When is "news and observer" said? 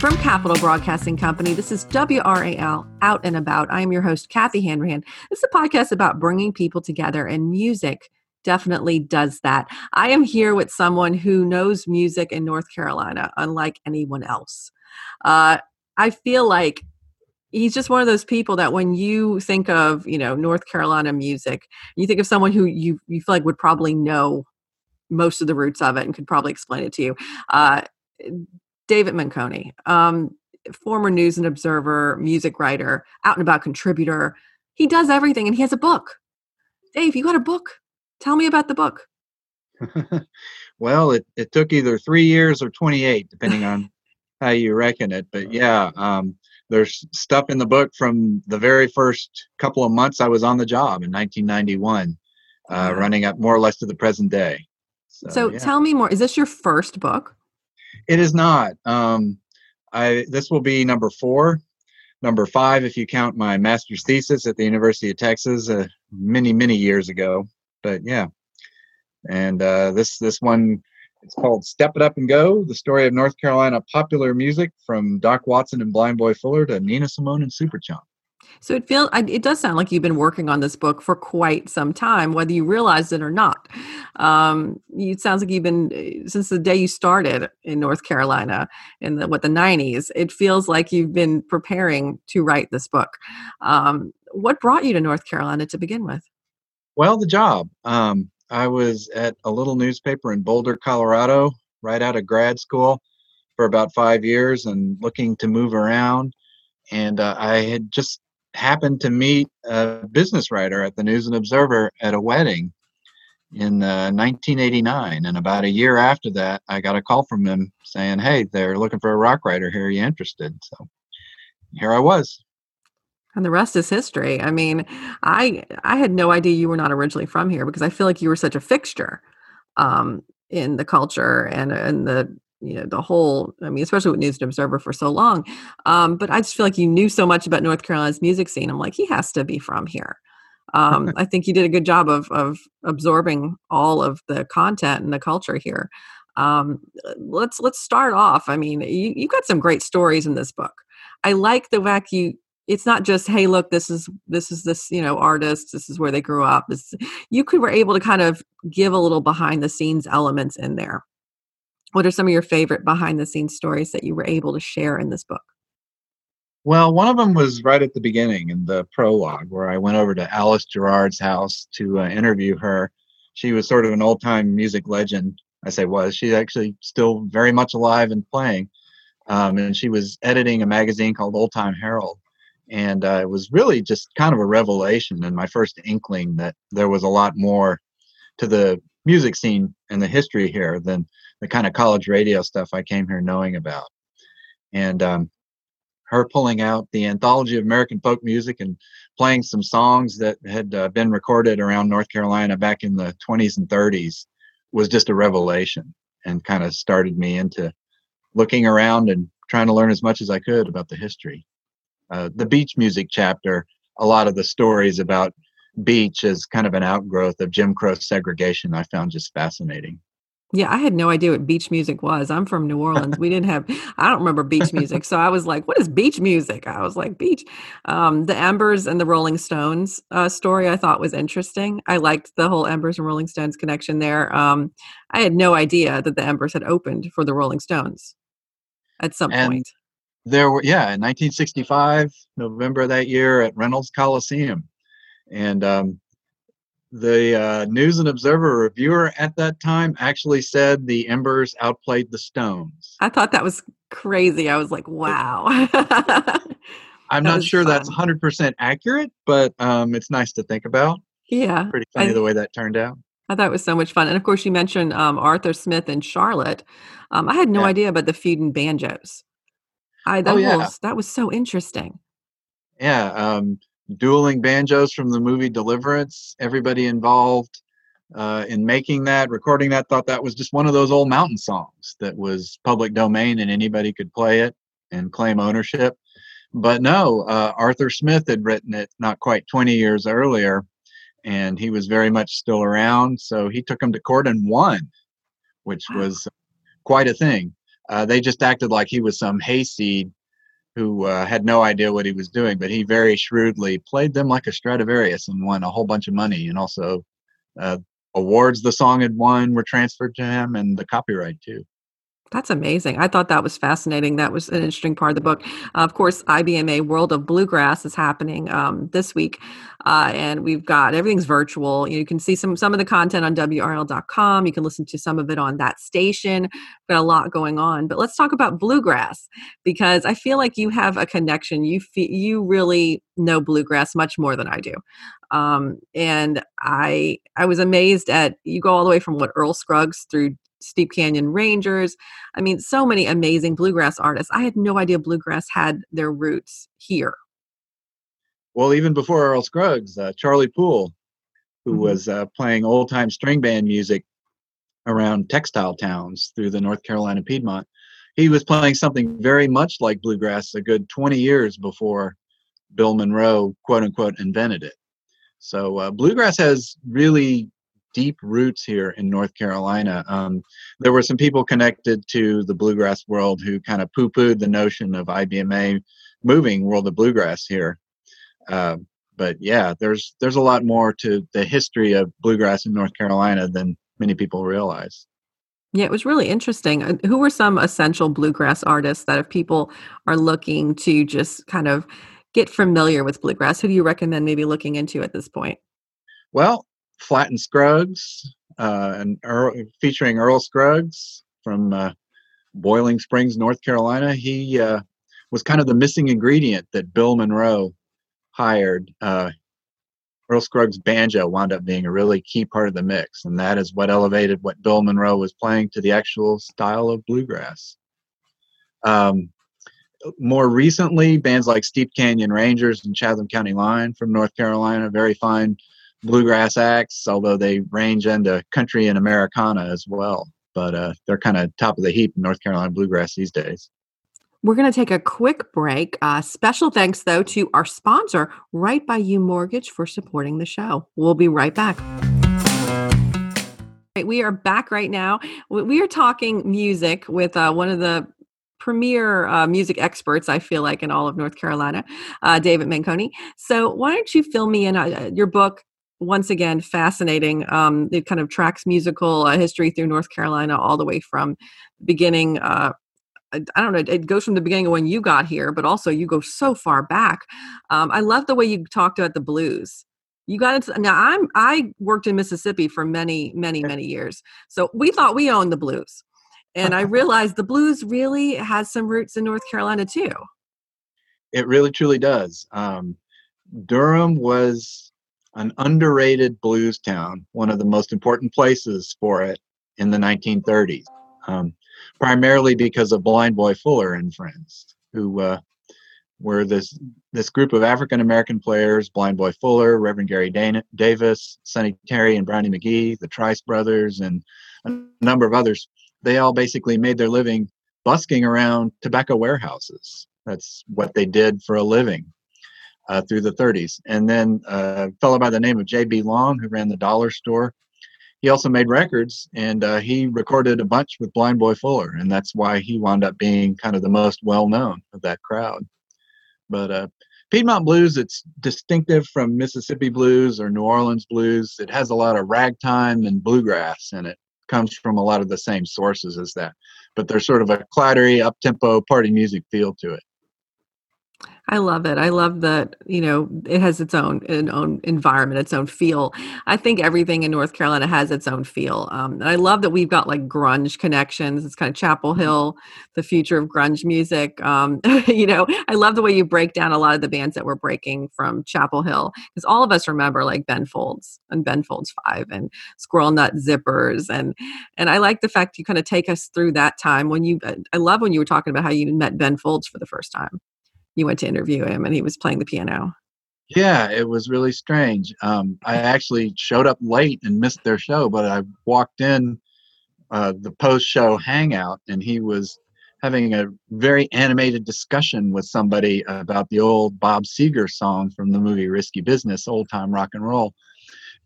31.10-32.16, 111.04-111.90, 134.20-134.78, 247.68-248.58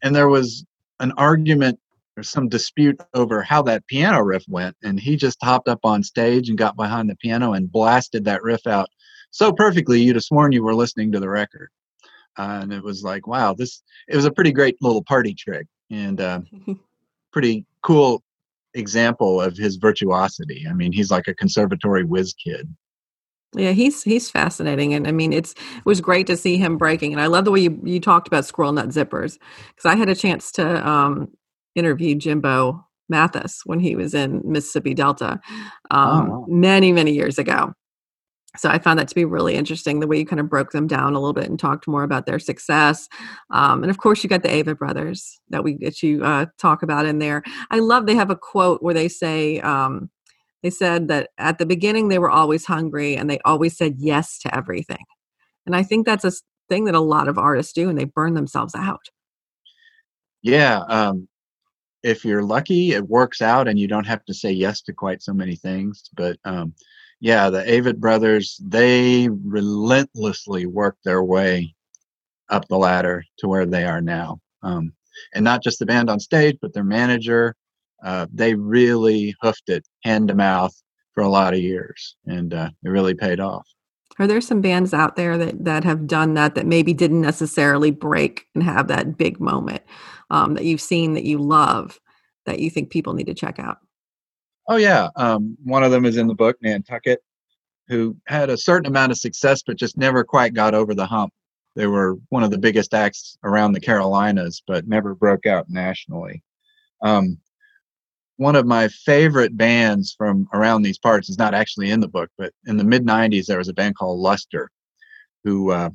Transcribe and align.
and 0.02 0.14
there 0.14 0.28
was 0.28 0.64
an 0.98 1.12
argument 1.12 1.78
or 2.16 2.22
some 2.22 2.48
dispute 2.48 3.00
over 3.14 3.40
how 3.42 3.62
that 3.62 3.86
piano 3.86 4.20
riff 4.20 4.44
went, 4.48 4.76
and 4.82 4.98
he 5.00 5.16
just 5.16 5.38
hopped 5.42 5.68
up 5.68 5.80
on 5.84 6.02
stage 6.02 6.48
and 6.48 6.58
got 6.58 6.76
behind 6.76 7.08
the 7.08 7.16
piano 7.16 7.52
and 7.54 7.72
blasted 7.72 8.24
that 8.24 8.42
riff 8.42 8.66
out 8.66 8.88
so 9.30 9.52
perfectly 9.52 10.00
you'd 10.00 10.16
have 10.16 10.25
sworn 10.25 10.52
you 10.52 10.62
were 10.62 10.75
listening 10.75 11.12
to 11.12 11.20
the 11.20 11.28
record. 11.28 11.70
Uh, 12.38 12.60
and 12.62 12.72
it 12.72 12.82
was 12.82 13.02
like, 13.02 13.26
wow, 13.26 13.54
this 13.54 13.82
it 14.08 14.16
was 14.16 14.25
a 14.25 14.30
pretty 14.30 14.52
great 14.52 14.76
little 14.80 15.02
party 15.02 15.34
trick 15.34 15.66
and 15.90 16.20
uh, 16.20 16.40
pretty 17.32 17.64
cool 17.82 18.22
example 18.75 19.40
of 19.40 19.56
his 19.56 19.76
virtuosity. 19.76 20.66
I 20.68 20.72
mean, 20.72 20.92
he's 20.92 21.10
like 21.10 21.28
a 21.28 21.34
conservatory 21.34 22.04
whiz 22.04 22.32
kid. 22.34 22.72
Yeah, 23.52 23.72
he's 23.72 24.04
he's 24.04 24.30
fascinating, 24.30 24.94
and 24.94 25.08
I 25.08 25.12
mean, 25.12 25.32
it's 25.32 25.52
it 25.52 25.84
was 25.84 26.00
great 26.00 26.28
to 26.28 26.37
see 26.37 26.56
him 26.56 26.78
breaking. 26.78 27.12
And 27.12 27.20
I 27.20 27.26
love 27.26 27.44
the 27.44 27.50
way 27.50 27.60
you 27.60 27.80
you 27.82 27.99
talked 27.99 28.28
about 28.28 28.44
squirrel 28.44 28.72
nut 28.72 28.90
zippers 28.90 29.38
because 29.75 29.87
I 29.87 29.96
had 29.96 30.08
a 30.08 30.14
chance 30.14 30.52
to 30.52 30.88
um, 30.88 31.28
interview 31.75 32.14
Jimbo 32.14 32.87
Mathus 33.12 33.62
when 33.64 33.80
he 33.80 33.96
was 33.96 34.14
in 34.14 34.40
Mississippi 34.44 34.94
Delta 34.94 35.40
um, 35.90 36.30
oh, 36.30 36.30
wow. 36.30 36.46
many 36.49 36.92
many 36.92 37.12
years 37.12 37.38
ago. 37.38 37.75
So 38.57 38.69
I 38.69 38.78
found 38.78 38.99
that 38.99 39.09
to 39.09 39.14
be 39.14 39.25
really 39.25 39.54
interesting 39.54 40.00
the 40.00 40.09
way 40.09 40.19
you 40.19 40.26
kind 40.26 40.40
of 40.40 40.49
broke 40.49 40.73
them 40.73 40.88
down 40.88 41.14
a 41.14 41.21
little 41.21 41.33
bit 41.33 41.49
and 41.49 41.59
talked 41.59 41.87
more 41.87 42.02
about 42.02 42.26
their 42.26 42.40
success. 42.40 43.09
Um, 43.50 43.83
and 43.83 43.90
of 43.90 43.99
course, 43.99 44.25
you 44.25 44.28
got 44.28 44.42
the 44.42 44.49
Avett 44.49 44.78
brothers 44.78 45.40
that 45.50 45.62
we 45.62 45.76
that 45.78 46.02
you 46.02 46.25
uh, 46.25 46.47
talk 46.59 46.83
about 46.83 47.07
in 47.07 47.21
there. 47.21 47.45
I 47.71 47.78
love 47.78 48.07
they 48.07 48.16
have 48.16 48.30
a 48.30 48.37
quote 48.37 48.83
where 48.83 48.95
they 48.95 49.09
say. 49.09 49.61
Um, 49.61 50.11
they 50.62 50.71
said 50.71 51.09
that 51.09 51.30
at 51.38 51.59
the 51.59 51.64
beginning 51.64 52.09
they 52.09 52.19
were 52.19 52.30
always 52.30 52.66
hungry 52.66 53.16
and 53.16 53.30
they 53.30 53.38
always 53.47 53.78
said 53.78 53.95
yes 53.99 54.38
to 54.40 54.54
everything. 54.54 55.04
And 55.64 55.75
I 55.75 55.83
think 55.83 56.04
that's 56.04 56.25
a 56.25 56.33
thing 56.69 56.85
that 56.85 56.95
a 56.95 57.00
lot 57.00 57.28
of 57.28 57.38
artists 57.38 57.73
do 57.73 57.88
and 57.88 57.99
they 57.99 58.04
burn 58.04 58.35
themselves 58.35 58.75
out. 58.75 59.09
Yeah. 60.42 60.80
Um, 60.88 61.28
if 62.02 62.25
you're 62.25 62.42
lucky, 62.42 62.92
it 62.92 63.09
works 63.09 63.42
out 63.42 63.69
and 63.69 63.78
you 63.78 63.87
don't 63.87 64.07
have 64.07 64.25
to 64.26 64.35
say 64.35 64.50
yes 64.50 64.80
to 64.83 64.92
quite 64.92 65.23
so 65.23 65.33
many 65.33 65.57
things. 65.57 66.09
But 66.14 66.38
um, 66.45 66.75
yeah, 67.20 67.50
the 67.50 67.62
Avett 67.62 67.98
brothers, 67.98 68.58
they 68.62 69.28
relentlessly 69.28 70.66
worked 70.66 71.04
their 71.04 71.22
way 71.22 71.74
up 72.48 72.66
the 72.68 72.78
ladder 72.78 73.22
to 73.38 73.48
where 73.48 73.66
they 73.66 73.84
are 73.84 74.00
now. 74.00 74.40
Um, 74.62 74.92
and 75.34 75.44
not 75.44 75.62
just 75.62 75.78
the 75.78 75.86
band 75.86 76.08
on 76.08 76.18
stage, 76.18 76.56
but 76.60 76.72
their 76.72 76.84
manager, 76.84 77.54
uh, 78.02 78.26
they 78.32 78.54
really 78.54 79.34
hoofed 79.42 79.68
it 79.68 79.86
hand 80.02 80.28
to 80.28 80.34
mouth 80.34 80.74
for 81.14 81.22
a 81.22 81.28
lot 81.28 81.52
of 81.52 81.60
years, 81.60 82.16
and 82.26 82.54
uh, 82.54 82.70
it 82.82 82.88
really 82.88 83.14
paid 83.14 83.40
off. 83.40 83.66
Are 84.18 84.26
there 84.26 84.40
some 84.40 84.60
bands 84.60 84.94
out 84.94 85.16
there 85.16 85.36
that 85.38 85.64
that 85.64 85.84
have 85.84 86.06
done 86.06 86.34
that 86.34 86.54
that 86.54 86.66
maybe 86.66 86.94
didn't 86.94 87.20
necessarily 87.20 87.90
break 87.90 88.46
and 88.54 88.62
have 88.62 88.88
that 88.88 89.16
big 89.18 89.40
moment 89.40 89.82
um, 90.30 90.54
that 90.54 90.64
you've 90.64 90.80
seen 90.80 91.14
that 91.14 91.24
you 91.24 91.38
love 91.38 92.00
that 92.46 92.60
you 92.60 92.70
think 92.70 92.90
people 92.90 93.12
need 93.12 93.26
to 93.26 93.34
check 93.34 93.58
out? 93.58 93.78
Oh 94.70 94.76
yeah, 94.76 95.08
um, 95.16 95.56
one 95.64 95.82
of 95.82 95.90
them 95.90 96.04
is 96.04 96.16
in 96.16 96.28
the 96.28 96.34
book, 96.34 96.56
Nantucket, 96.62 97.18
who 97.88 98.16
had 98.28 98.50
a 98.50 98.56
certain 98.56 98.86
amount 98.86 99.10
of 99.10 99.18
success 99.18 99.64
but 99.66 99.76
just 99.76 99.98
never 99.98 100.22
quite 100.22 100.54
got 100.54 100.74
over 100.74 100.94
the 100.94 101.06
hump. 101.06 101.32
They 101.74 101.88
were 101.88 102.18
one 102.28 102.44
of 102.44 102.52
the 102.52 102.58
biggest 102.58 102.94
acts 102.94 103.36
around 103.42 103.72
the 103.72 103.80
Carolinas, 103.80 104.62
but 104.64 104.86
never 104.86 105.16
broke 105.16 105.44
out 105.44 105.68
nationally. 105.68 106.44
Um, 107.02 107.38
one 108.36 108.54
of 108.54 108.64
my 108.64 108.86
favorite 108.86 109.56
bands 109.56 110.14
from 110.16 110.48
around 110.52 110.82
these 110.82 110.98
parts 110.98 111.28
is 111.28 111.36
not 111.36 111.52
actually 111.52 111.90
in 111.90 111.98
the 111.98 112.06
book, 112.06 112.30
but 112.38 112.52
in 112.66 112.76
the 112.76 112.84
mid 112.84 113.04
90s, 113.04 113.46
there 113.46 113.58
was 113.58 113.68
a 113.68 113.74
band 113.74 113.96
called 113.96 114.20
Luster 114.20 114.70
who 115.42 115.72
uh, 115.72 115.90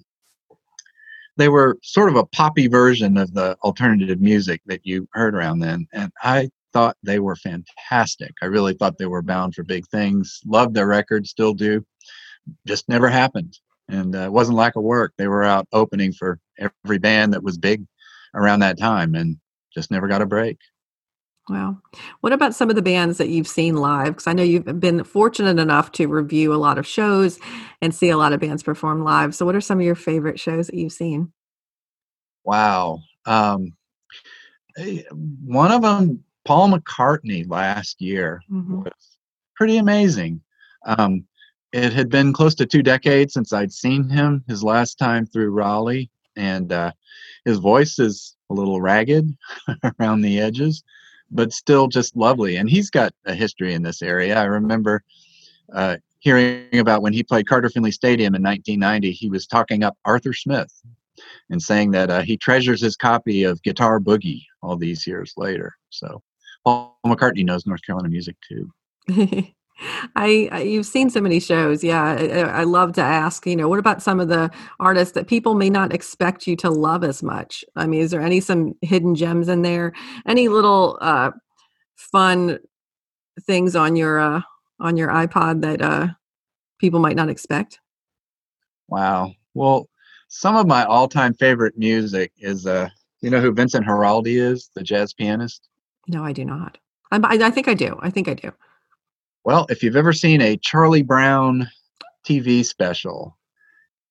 they 1.38 1.48
were 1.48 1.78
sort 1.82 2.10
of 2.10 2.18
a 2.18 2.26
poppy 2.26 2.68
version 2.68 3.16
of 3.16 3.34
the 3.34 3.56
alternative 3.64 4.20
music 4.20 4.62
that 4.66 4.82
you 4.84 5.08
heard 5.14 5.34
around 5.34 5.60
then. 5.60 5.88
And 5.94 6.12
I 6.22 6.50
thought 6.76 6.98
they 7.04 7.20
were 7.20 7.38
fantastic. 7.38 8.34
I 8.42 8.48
really 8.48 8.74
thought 8.74 8.98
they 8.98 9.06
were 9.06 9.22
bound 9.22 9.56
for 9.56 9.64
big 9.64 9.88
things. 9.88 10.42
Loved 10.46 10.74
their 10.74 10.88
record, 10.88 11.26
still 11.26 11.54
do. 11.54 11.86
Just 12.68 12.90
never 12.90 13.08
happened. 13.08 13.58
And 13.88 14.14
uh, 14.14 14.24
it 14.24 14.34
wasn't 14.34 14.58
lack 14.58 14.76
of 14.76 14.84
work. 14.84 15.14
They 15.18 15.30
were 15.30 15.44
out 15.44 15.70
opening 15.72 16.12
for 16.12 16.38
every 16.60 16.98
band 16.98 17.32
that 17.32 17.44
was 17.44 17.58
big 17.58 17.86
around 18.34 18.60
that 18.60 18.78
time 18.78 19.16
and 19.16 19.38
just 19.74 19.90
never 19.90 20.10
got 20.10 20.22
a 20.22 20.26
break. 20.26 20.58
Wow. 21.48 21.78
What 22.20 22.34
about 22.34 22.56
some 22.56 22.70
of 22.70 22.76
the 22.76 22.82
bands 22.82 23.20
that 23.20 23.30
you've 23.30 23.48
seen 23.48 23.78
live? 23.78 24.08
Because 24.08 24.28
I 24.28 24.34
know 24.34 24.44
you've 24.44 24.80
been 24.82 25.06
fortunate 25.06 25.58
enough 25.58 25.94
to 25.94 26.08
review 26.08 26.54
a 26.54 26.58
lot 26.58 26.78
of 26.78 26.86
shows 26.86 27.40
and 27.82 27.96
see 27.96 28.10
a 28.10 28.18
lot 28.18 28.34
of 28.34 28.42
bands 28.42 28.64
perform 28.64 29.06
live. 29.06 29.34
So, 29.34 29.46
what 29.46 29.56
are 29.56 29.62
some 29.62 29.80
of 29.80 29.86
your 29.86 29.96
favorite 29.96 30.40
shows 30.40 30.68
that 30.68 30.76
you've 30.76 30.92
seen? 30.92 31.32
Wow. 32.44 33.00
Um, 33.26 33.78
eh, 34.78 35.04
one 35.12 35.72
of 35.72 35.84
them, 35.84 36.26
Paul 36.46 36.72
McCartney, 36.72 37.50
last 37.50 38.02
year 38.02 38.42
mm-hmm. 38.52 38.84
was 38.84 39.18
pretty 39.56 39.78
amazing. 39.78 40.42
Um, 40.86 41.26
it 41.74 41.92
had 41.92 42.10
been 42.10 42.32
close 42.32 42.56
to 42.56 42.66
two 42.66 42.84
decades 42.84 43.34
since 43.34 43.52
I'd 43.52 43.74
seen 43.74 44.08
him 44.08 44.44
his 44.48 44.64
last 44.64 44.98
time 44.98 45.26
through 45.26 45.50
Raleigh, 45.50 46.10
and 46.36 46.72
uh, 46.72 46.92
his 47.44 47.58
voice 47.58 48.00
is 48.00 48.36
a 48.50 48.54
little 48.54 48.80
ragged 48.80 49.36
around 50.00 50.22
the 50.22 50.40
edges 50.40 50.84
but 51.32 51.52
still 51.52 51.88
just 51.88 52.16
lovely. 52.16 52.58
And 52.58 52.70
he's 52.70 52.90
got 52.90 53.14
a 53.26 53.34
history 53.34 53.74
in 53.74 53.84
this 53.84 54.02
area. 54.02 54.38
I 54.40 54.44
remember 54.44 55.04
uh, 55.74 55.98
hearing 56.20 56.80
about 56.80 57.02
when 57.02 57.14
he 57.14 57.24
played 57.24 57.48
Carter 57.48 57.70
Finley 57.70 57.92
Stadium 57.92 58.36
in 58.36 58.44
1990. 58.44 59.12
He 59.12 59.30
was 59.30 59.48
talking 59.48 59.84
up 59.84 59.98
Arthur 60.06 60.34
Smith 60.34 60.72
and 61.50 61.62
saying 61.62 61.92
that 61.92 62.10
uh, 62.10 62.22
he 62.22 62.38
treasures 62.38 62.82
his 62.82 62.96
copy 62.96 63.44
of 63.44 63.62
Guitar 63.64 64.00
Boogie 64.00 64.44
all 64.62 64.76
these 64.76 65.06
years 65.08 65.34
later. 65.38 65.74
So 65.90 66.22
Paul 66.66 66.98
McCartney 67.06 67.46
knows 67.46 67.66
North 67.66 67.82
Carolina 67.84 68.10
music 68.10 68.36
too. 68.48 68.72
I, 70.16 70.50
I, 70.52 70.62
you've 70.62 70.86
seen 70.86 71.10
so 71.10 71.20
many 71.20 71.40
shows. 71.40 71.84
Yeah, 71.84 72.02
I, 72.02 72.62
I, 72.62 72.64
love 72.64 72.94
to 72.94 73.02
ask. 73.02 73.46
You 73.46 73.58
know, 73.58 73.68
what 73.68 73.80
about 73.80 74.02
some 74.02 74.22
of 74.22 74.30
the 74.30 74.50
artists 74.80 75.14
that 75.14 75.28
people 75.28 75.54
may 75.54 75.70
not 75.70 75.94
expect 75.94 76.48
you 76.48 76.56
to 76.58 76.70
love 76.70 77.04
as 77.04 77.22
much? 77.22 77.66
I 77.76 77.86
mean, 77.86 78.02
is 78.02 78.12
there 78.12 78.22
any 78.22 78.40
some 78.40 78.74
hidden 78.82 79.16
gems 79.16 79.50
in 79.50 79.64
there? 79.64 79.92
Any 80.26 80.48
little 80.48 80.98
uh, 81.02 81.32
fun 81.98 82.60
things 83.42 83.76
on 83.76 83.98
your 83.98 84.20
uh, 84.20 84.42
on 84.80 84.96
your 84.96 85.10
iPod 85.10 85.62
that 85.62 85.82
uh, 85.82 86.08
people 86.80 87.02
might 87.02 87.18
not 87.18 87.30
expect? 87.30 87.80
Wow. 88.88 89.34
Well, 89.54 89.90
some 90.30 90.56
of 90.56 90.68
my 90.68 90.86
all-time 90.86 91.34
favorite 91.34 91.78
music 91.78 92.32
is 92.38 92.66
uh, 92.66 92.90
you 93.22 93.30
know 93.30 93.42
who 93.42 93.52
Vincent 93.52 93.86
Guaraldi 93.86 94.40
is, 94.40 94.70
the 94.74 94.84
jazz 94.84 95.14
pianist. 95.14 95.68
No, 96.08 96.24
I 96.24 96.34
do 96.34 96.46
not. 96.46 96.78
I, 97.12 97.20
I 97.46 97.50
think 97.50 97.68
I 97.68 97.74
do. 97.74 97.98
I 98.02 98.10
think 98.10 98.28
I 98.28 98.34
do. 98.34 98.52
Well, 99.44 99.66
if 99.70 99.84
you've 99.84 99.96
ever 99.96 100.14
seen 100.14 100.42
a 100.42 100.58
Charlie 100.58 101.04
Brown 101.04 101.70
TV 102.28 102.66
special, 102.66 103.38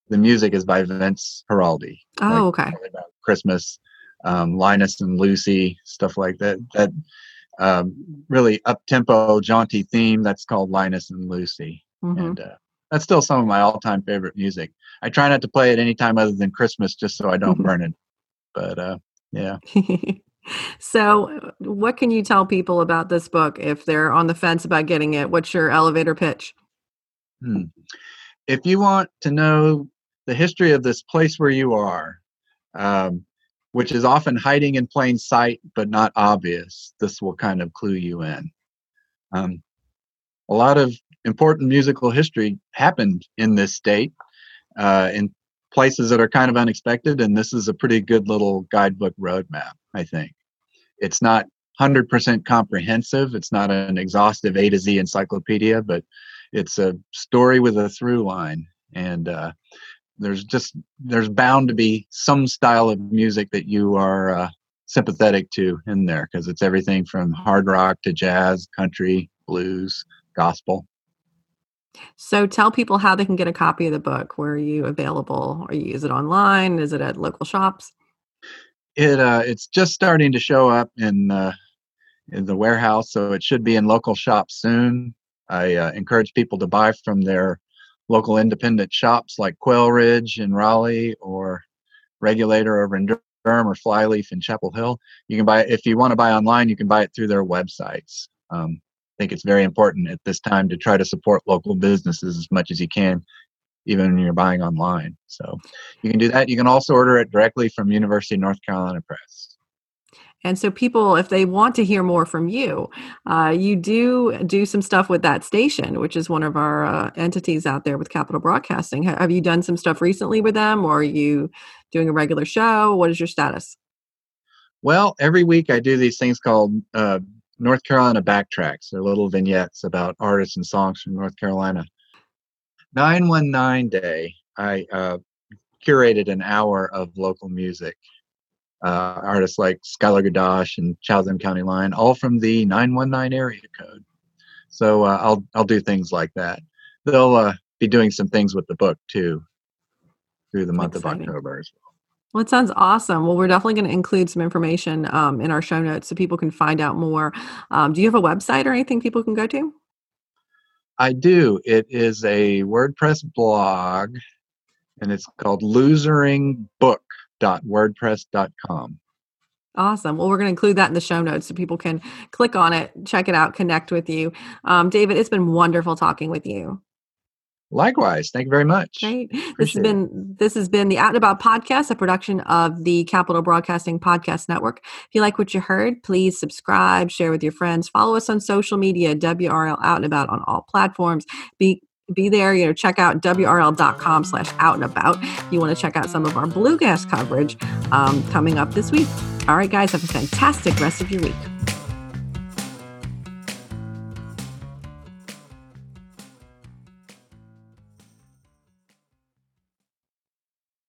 the 0.09 0.19
music 0.19 0.55
is 0.55 0.65
by 0.65 0.83
Vince 0.85 1.45
Guaraldi. 1.51 1.99
Oh, 2.21 2.53
like, 2.57 2.61
okay. 2.61 2.73
Christmas, 3.23 3.79
um, 4.25 4.57
Linus 4.57 5.01
and 5.01 5.19
Lucy, 5.19 5.77
stuff 5.85 6.17
like 6.17 6.39
that. 6.39 6.59
That 6.75 6.91
um, 7.59 7.95
really 8.29 8.61
up 8.65 8.83
tempo, 8.87 9.41
jaunty 9.41 9.83
theme. 9.83 10.23
That's 10.23 10.45
called 10.45 10.71
Linus 10.71 11.11
and 11.11 11.29
Lucy, 11.29 11.85
mm-hmm. 12.03 12.19
and 12.19 12.41
uh, 12.41 12.55
that's 12.91 13.05
still 13.05 13.23
some 13.23 13.41
of 13.41 13.47
my 13.47 13.61
all 13.61 13.81
time 13.81 14.03
favorite 14.03 14.37
music. 14.37 14.73
I 15.03 15.11
try 15.11 15.29
not 15.29 15.43
to 15.43 15.49
play 15.49 15.73
it 15.73 15.79
any 15.79 15.95
time 15.95 16.19
other 16.19 16.33
than 16.33 16.51
Christmas, 16.51 16.95
just 16.95 17.17
so 17.17 17.29
I 17.29 17.37
don't 17.37 17.63
burn 17.63 17.83
it. 17.83 17.95
But 18.55 18.79
uh, 18.79 18.99
yeah. 19.33 19.59
so, 20.79 21.53
what 21.59 21.97
can 21.97 22.11
you 22.11 22.23
tell 22.23 22.47
people 22.47 22.81
about 22.81 23.09
this 23.09 23.29
book 23.29 23.59
if 23.59 23.85
they're 23.85 24.13
on 24.13 24.27
the 24.27 24.35
fence 24.35 24.65
about 24.65 24.87
getting 24.87 25.15
it? 25.15 25.31
What's 25.31 25.55
your 25.55 25.71
elevator 25.71 26.15
pitch? 26.15 26.55
Hmm. 27.43 27.65
If 28.47 28.67
you 28.67 28.81
want 28.81 29.11
to 29.23 29.31
know 29.31 29.89
the 30.27 30.35
history 30.35 30.73
of 30.73 30.83
this 30.83 31.03
place 31.03 31.39
where 31.39 31.51
you 31.51 31.75
are, 31.75 32.19
um, 32.75 33.25
which 33.73 33.93
is 33.93 34.05
often 34.05 34.37
hiding 34.37 34.77
in 34.77 34.87
plain 34.87 35.19
sight 35.19 35.61
but 35.75 35.89
not 35.89 36.13
obvious, 36.17 36.95
this 37.01 37.21
will 37.21 37.35
kind 37.35 37.63
of 37.63 37.73
clue 37.73 37.95
you 37.95 38.23
in. 38.23 38.51
Um, 39.33 39.63
a 40.49 40.55
lot 40.55 40.79
of 40.79 40.95
important 41.25 41.69
musical 41.69 42.11
history 42.11 42.59
happened 42.73 43.27
in 43.39 43.55
this 43.55 43.75
state 43.75 44.13
uh, 44.79 45.11
in 45.13 45.35
places 45.73 46.11
that 46.11 46.21
are 46.21 46.29
kind 46.29 46.51
of 46.51 46.57
unexpected, 46.57 47.21
and 47.21 47.37
this 47.37 47.53
is 47.53 47.67
a 47.69 47.75
pretty 47.75 48.01
good 48.01 48.29
little 48.29 48.63
guidebook 48.71 49.15
roadmap. 49.19 49.73
I 49.95 50.05
think. 50.05 50.33
It's 50.99 51.23
not 51.23 51.47
100% 51.81 52.45
comprehensive. 52.45 53.35
It's 53.35 53.53
not 53.53 53.71
an 53.71 53.99
exhaustive 53.99 54.57
A 54.57 54.71
to 54.71 54.79
Z 54.79 54.99
encyclopedia, 54.99 55.83
but 55.83 56.05
it's 56.53 56.79
a 56.79 56.97
story 57.13 57.61
with 57.61 57.77
a 57.77 57.89
through 57.89 58.23
line. 58.23 58.67
And 58.95 59.29
uh, 59.29 59.53
there's 60.19 60.45
just, 60.45 60.77
there's 61.01 61.29
bound 61.29 61.69
to 61.69 61.75
be 61.75 62.07
some 62.11 62.47
style 62.47 62.91
of 62.91 63.01
music 63.01 63.51
that 63.51 63.67
you 63.67 63.97
are 63.97 64.31
uh, 64.35 64.49
sympathetic 64.87 65.51
to 65.51 65.81
in 65.87 66.07
there 66.07 66.29
because 66.31 66.47
it's 66.47 66.63
everything 66.63 67.05
from 67.05 67.33
hard 67.33 67.67
rock 67.67 67.99
to 68.03 68.13
jazz, 68.13 68.69
country, 68.77 69.29
blues, 69.47 70.05
gospel. 70.37 70.87
So 72.17 72.47
tell 72.47 72.71
people 72.71 72.99
how 72.99 73.15
they 73.15 73.25
can 73.25 73.37
get 73.37 73.49
a 73.49 73.53
copy 73.53 73.87
of 73.87 73.93
the 73.93 73.99
book. 73.99 74.37
Where 74.37 74.53
are 74.53 74.59
you 74.59 74.85
available? 74.85 75.67
Are 75.69 75.75
you, 75.75 75.95
is 75.95 76.05
it 76.05 76.11
online? 76.11 76.79
Is 76.79 76.93
it 76.93 77.01
at 77.01 77.17
local 77.17 77.47
shops? 77.47 77.93
It 78.97 79.19
uh, 79.19 79.43
it's 79.45 79.67
just 79.67 79.93
starting 79.93 80.33
to 80.33 80.39
show 80.39 80.69
up 80.69 80.91
in 80.97 81.31
uh, 81.31 81.53
in 82.33 82.45
the 82.45 82.57
warehouse, 82.57 83.11
so 83.13 83.33
it 83.33 83.43
should 83.43 83.65
be 83.65 83.77
in 83.77 83.87
local 83.87 84.15
shops 84.15 84.61
soon. 84.61 85.15
I 85.49 85.75
uh, 85.75 85.93
encourage 85.93 86.33
people 86.35 86.59
to 86.59 86.67
buy 86.67 86.93
from 87.05 87.21
their 87.21 87.61
local 88.09 88.39
independent 88.39 88.93
shops 88.93 89.39
like 89.39 89.59
Quail 89.59 89.91
Ridge 89.91 90.39
in 90.39 90.55
Raleigh 90.55 91.15
or 91.21 91.63
Regulator 92.21 92.83
over 92.83 92.97
in 92.97 93.07
Durham 93.07 93.67
or 93.67 93.75
Flyleaf 93.75 94.33
in 94.33 94.41
Chapel 94.41 94.73
Hill. 94.73 94.99
You 95.29 95.37
can 95.37 95.47
buy 95.47 95.63
it 95.63 95.71
if 95.71 95.85
you 95.85 95.97
want 95.97 96.13
to 96.13 96.17
buy 96.17 96.33
online. 96.33 96.69
You 96.69 96.77
can 96.77 96.89
buy 96.89 97.03
it 97.03 97.11
through 97.15 97.29
their 97.29 97.45
websites. 97.45 98.29
Um, 98.51 98.81
I 99.19 99.23
think 99.23 99.33
it's 99.33 99.45
very 99.45 99.63
important 99.63 100.09
at 100.09 100.21
this 100.25 100.41
time 100.41 100.69
to 100.69 100.77
try 100.77 100.97
to 100.97 101.05
support 101.05 101.43
local 101.47 101.75
businesses 101.75 102.37
as 102.37 102.49
much 102.51 102.71
as 102.71 102.81
you 102.81 102.89
can, 102.89 103.23
even 103.87 104.15
when 104.15 104.25
you're 104.25 104.33
buying 104.33 104.63
online. 104.63 105.17
So 105.27 105.59
you 106.03 106.11
can 106.11 106.19
do 106.19 106.29
that. 106.29 106.49
You 106.49 106.57
can 106.57 106.67
also 106.67 106.95
order 106.95 107.19
it 107.19 107.31
directly 107.31 107.69
from 107.69 107.91
University 107.91 108.35
of 108.35 108.41
North 108.41 108.61
Carolina 108.63 109.01
Press. 109.01 109.55
And 110.47 110.59
so, 110.59 110.71
people, 110.71 111.17
if 111.17 111.31
they 111.31 111.47
want 111.47 111.75
to 111.77 111.85
hear 111.85 112.03
more 112.03 112.27
from 112.27 112.49
you, 112.49 112.91
uh, 113.25 113.55
you 113.57 113.77
do 113.77 114.37
do 114.45 114.67
some 114.67 114.83
stuff 114.83 115.09
with 115.09 115.23
that 115.23 115.43
station, 115.43 115.99
which 115.99 116.17
is 116.17 116.29
one 116.29 116.43
of 116.43 116.55
our 116.55 116.85
uh, 116.85 117.11
entities 117.17 117.65
out 117.65 117.85
there 117.85 117.97
with 117.97 118.11
Capital 118.11 118.43
Broadcasting. 118.43 119.05
Have 119.05 119.31
you 119.31 119.41
done 119.41 119.63
some 119.63 119.79
stuff 119.79 120.03
recently 120.03 120.43
with 120.43 120.55
them, 120.55 120.85
or 120.85 120.99
are 120.99 121.03
you 121.03 121.51
doing 121.93 122.11
a 122.11 122.13
regular 122.13 122.45
show? 122.45 122.95
What 122.95 123.11
is 123.11 123.19
your 123.19 123.27
status? 123.27 123.79
Well, 124.83 125.17
every 125.19 125.45
week 125.45 125.71
I 125.71 125.81
do 125.81 125.97
these 125.97 126.19
things 126.19 126.39
called 126.39 126.75
uh, 126.93 127.21
North 127.59 127.83
Carolina 127.85 128.23
backtracks. 128.23 128.91
They're 128.93 129.03
little 129.03 129.31
vignettes 129.31 129.85
about 129.85 130.15
artists 130.21 130.57
and 130.57 130.67
songs 130.67 131.01
from 131.01 131.15
North 131.15 131.37
Carolina. 131.39 131.87
919 132.95 133.89
Day, 133.89 134.35
I 134.57 134.87
uh, 134.93 135.19
curated 135.87 136.29
an 136.29 136.43
hour 136.43 136.93
of 136.95 137.17
local 137.17 137.49
music 137.49 137.97
uh, 138.85 139.21
artists 139.23 139.59
like 139.59 139.81
Skylar 139.83 140.27
Gudasz 140.27 140.79
and 140.79 141.01
Chatham 141.01 141.39
County 141.39 141.63
Line, 141.63 141.93
all 141.93 142.15
from 142.15 142.39
the 142.39 142.65
919 142.67 143.33
area 143.33 143.61
code. 143.79 144.05
So 144.69 145.05
uh, 145.05 145.19
I'll 145.21 145.45
I'll 145.55 145.65
do 145.65 145.81
things 145.81 146.13
like 146.13 146.31
that. 146.35 146.61
They'll 147.05 147.35
uh, 147.35 147.55
be 147.81 147.89
doing 147.89 148.11
some 148.11 148.29
things 148.29 148.55
with 148.55 148.67
the 148.67 148.75
book 148.75 148.99
too 149.09 149.43
through 150.51 150.67
the 150.67 150.73
month 150.73 150.97
Exciting. 150.97 151.23
of 151.23 151.29
October 151.29 151.59
as 151.59 151.71
well. 151.75 151.95
Well, 152.33 152.43
it 152.43 152.49
sounds 152.49 152.73
awesome. 152.75 153.27
Well, 153.27 153.37
we're 153.37 153.47
definitely 153.47 153.75
going 153.75 153.87
to 153.87 153.93
include 153.93 154.29
some 154.29 154.43
information 154.43 155.09
um, 155.15 155.41
in 155.41 155.53
our 155.53 155.63
show 155.63 155.81
notes 155.81 156.09
so 156.09 156.17
people 156.17 156.37
can 156.37 156.51
find 156.51 156.81
out 156.81 156.97
more. 156.97 157.33
Um, 157.71 157.93
do 157.93 158.03
you 158.03 158.09
have 158.09 158.17
a 158.17 158.21
website 158.21 158.67
or 158.67 158.73
anything 158.73 159.01
people 159.01 159.23
can 159.23 159.35
go 159.35 159.47
to? 159.47 159.73
I 160.99 161.13
do. 161.13 161.61
It 161.65 161.87
is 161.89 162.25
a 162.25 162.63
WordPress 162.63 163.25
blog, 163.35 164.17
and 165.01 165.11
it's 165.13 165.27
called 165.39 165.63
Losering 165.63 166.69
Book 166.79 167.03
wordpress.com. 167.41 168.99
Awesome. 169.77 170.17
Well, 170.17 170.29
we're 170.29 170.37
going 170.37 170.47
to 170.47 170.51
include 170.51 170.77
that 170.77 170.89
in 170.89 170.95
the 170.95 171.01
show 171.01 171.21
notes 171.21 171.49
so 171.49 171.55
people 171.55 171.77
can 171.77 172.01
click 172.31 172.55
on 172.55 172.73
it, 172.73 172.93
check 173.05 173.29
it 173.29 173.35
out, 173.35 173.55
connect 173.55 173.91
with 173.91 174.09
you. 174.09 174.33
Um, 174.65 174.89
David, 174.89 175.17
it's 175.17 175.29
been 175.29 175.53
wonderful 175.53 175.97
talking 175.97 176.31
with 176.31 176.47
you. 176.47 176.81
Likewise. 177.75 178.31
Thank 178.31 178.47
you 178.47 178.51
very 178.51 178.65
much. 178.65 179.01
Great. 179.01 179.33
this 179.59 179.73
has 179.75 179.83
been 179.83 180.05
it. 180.05 180.39
this 180.39 180.55
has 180.55 180.69
been 180.69 180.89
the 180.89 180.99
Out 180.99 181.09
and 181.09 181.17
About 181.17 181.43
podcast, 181.43 181.91
a 181.91 181.95
production 181.95 182.41
of 182.41 182.85
the 182.85 183.05
Capital 183.05 183.43
Broadcasting 183.43 183.99
Podcast 183.99 184.49
Network. 184.49 184.81
If 184.85 185.09
you 185.13 185.21
like 185.21 185.39
what 185.39 185.53
you 185.53 185.61
heard, 185.61 186.03
please 186.03 186.39
subscribe, 186.39 187.11
share 187.11 187.31
with 187.31 187.43
your 187.43 187.53
friends, 187.53 187.89
follow 187.89 188.15
us 188.15 188.29
on 188.31 188.41
social 188.41 188.79
media, 188.79 189.15
WRAL 189.17 189.79
Out 189.83 189.97
and 189.97 190.05
About 190.05 190.29
on 190.29 190.43
all 190.47 190.63
platforms. 190.63 191.27
Be 191.59 191.83
be 192.13 192.29
there 192.29 192.55
you 192.55 192.67
know 192.67 192.73
check 192.75 192.99
out 192.99 193.23
wral.com 193.23 194.25
slash 194.25 194.51
out 194.59 194.75
and 194.75 194.85
about 194.85 195.17
you 195.51 195.59
want 195.59 195.75
to 195.75 195.81
check 195.81 195.97
out 195.97 196.11
some 196.11 196.27
of 196.27 196.37
our 196.37 196.47
bluegrass 196.47 197.07
coverage 197.07 197.57
um, 197.93 198.23
coming 198.29 198.59
up 198.59 198.75
this 198.75 198.93
week 198.93 199.09
all 199.49 199.57
right 199.57 199.71
guys 199.71 199.91
have 199.91 200.05
a 200.05 200.07
fantastic 200.07 200.79
rest 200.81 201.01
of 201.01 201.11
your 201.11 201.23
week 201.23 201.35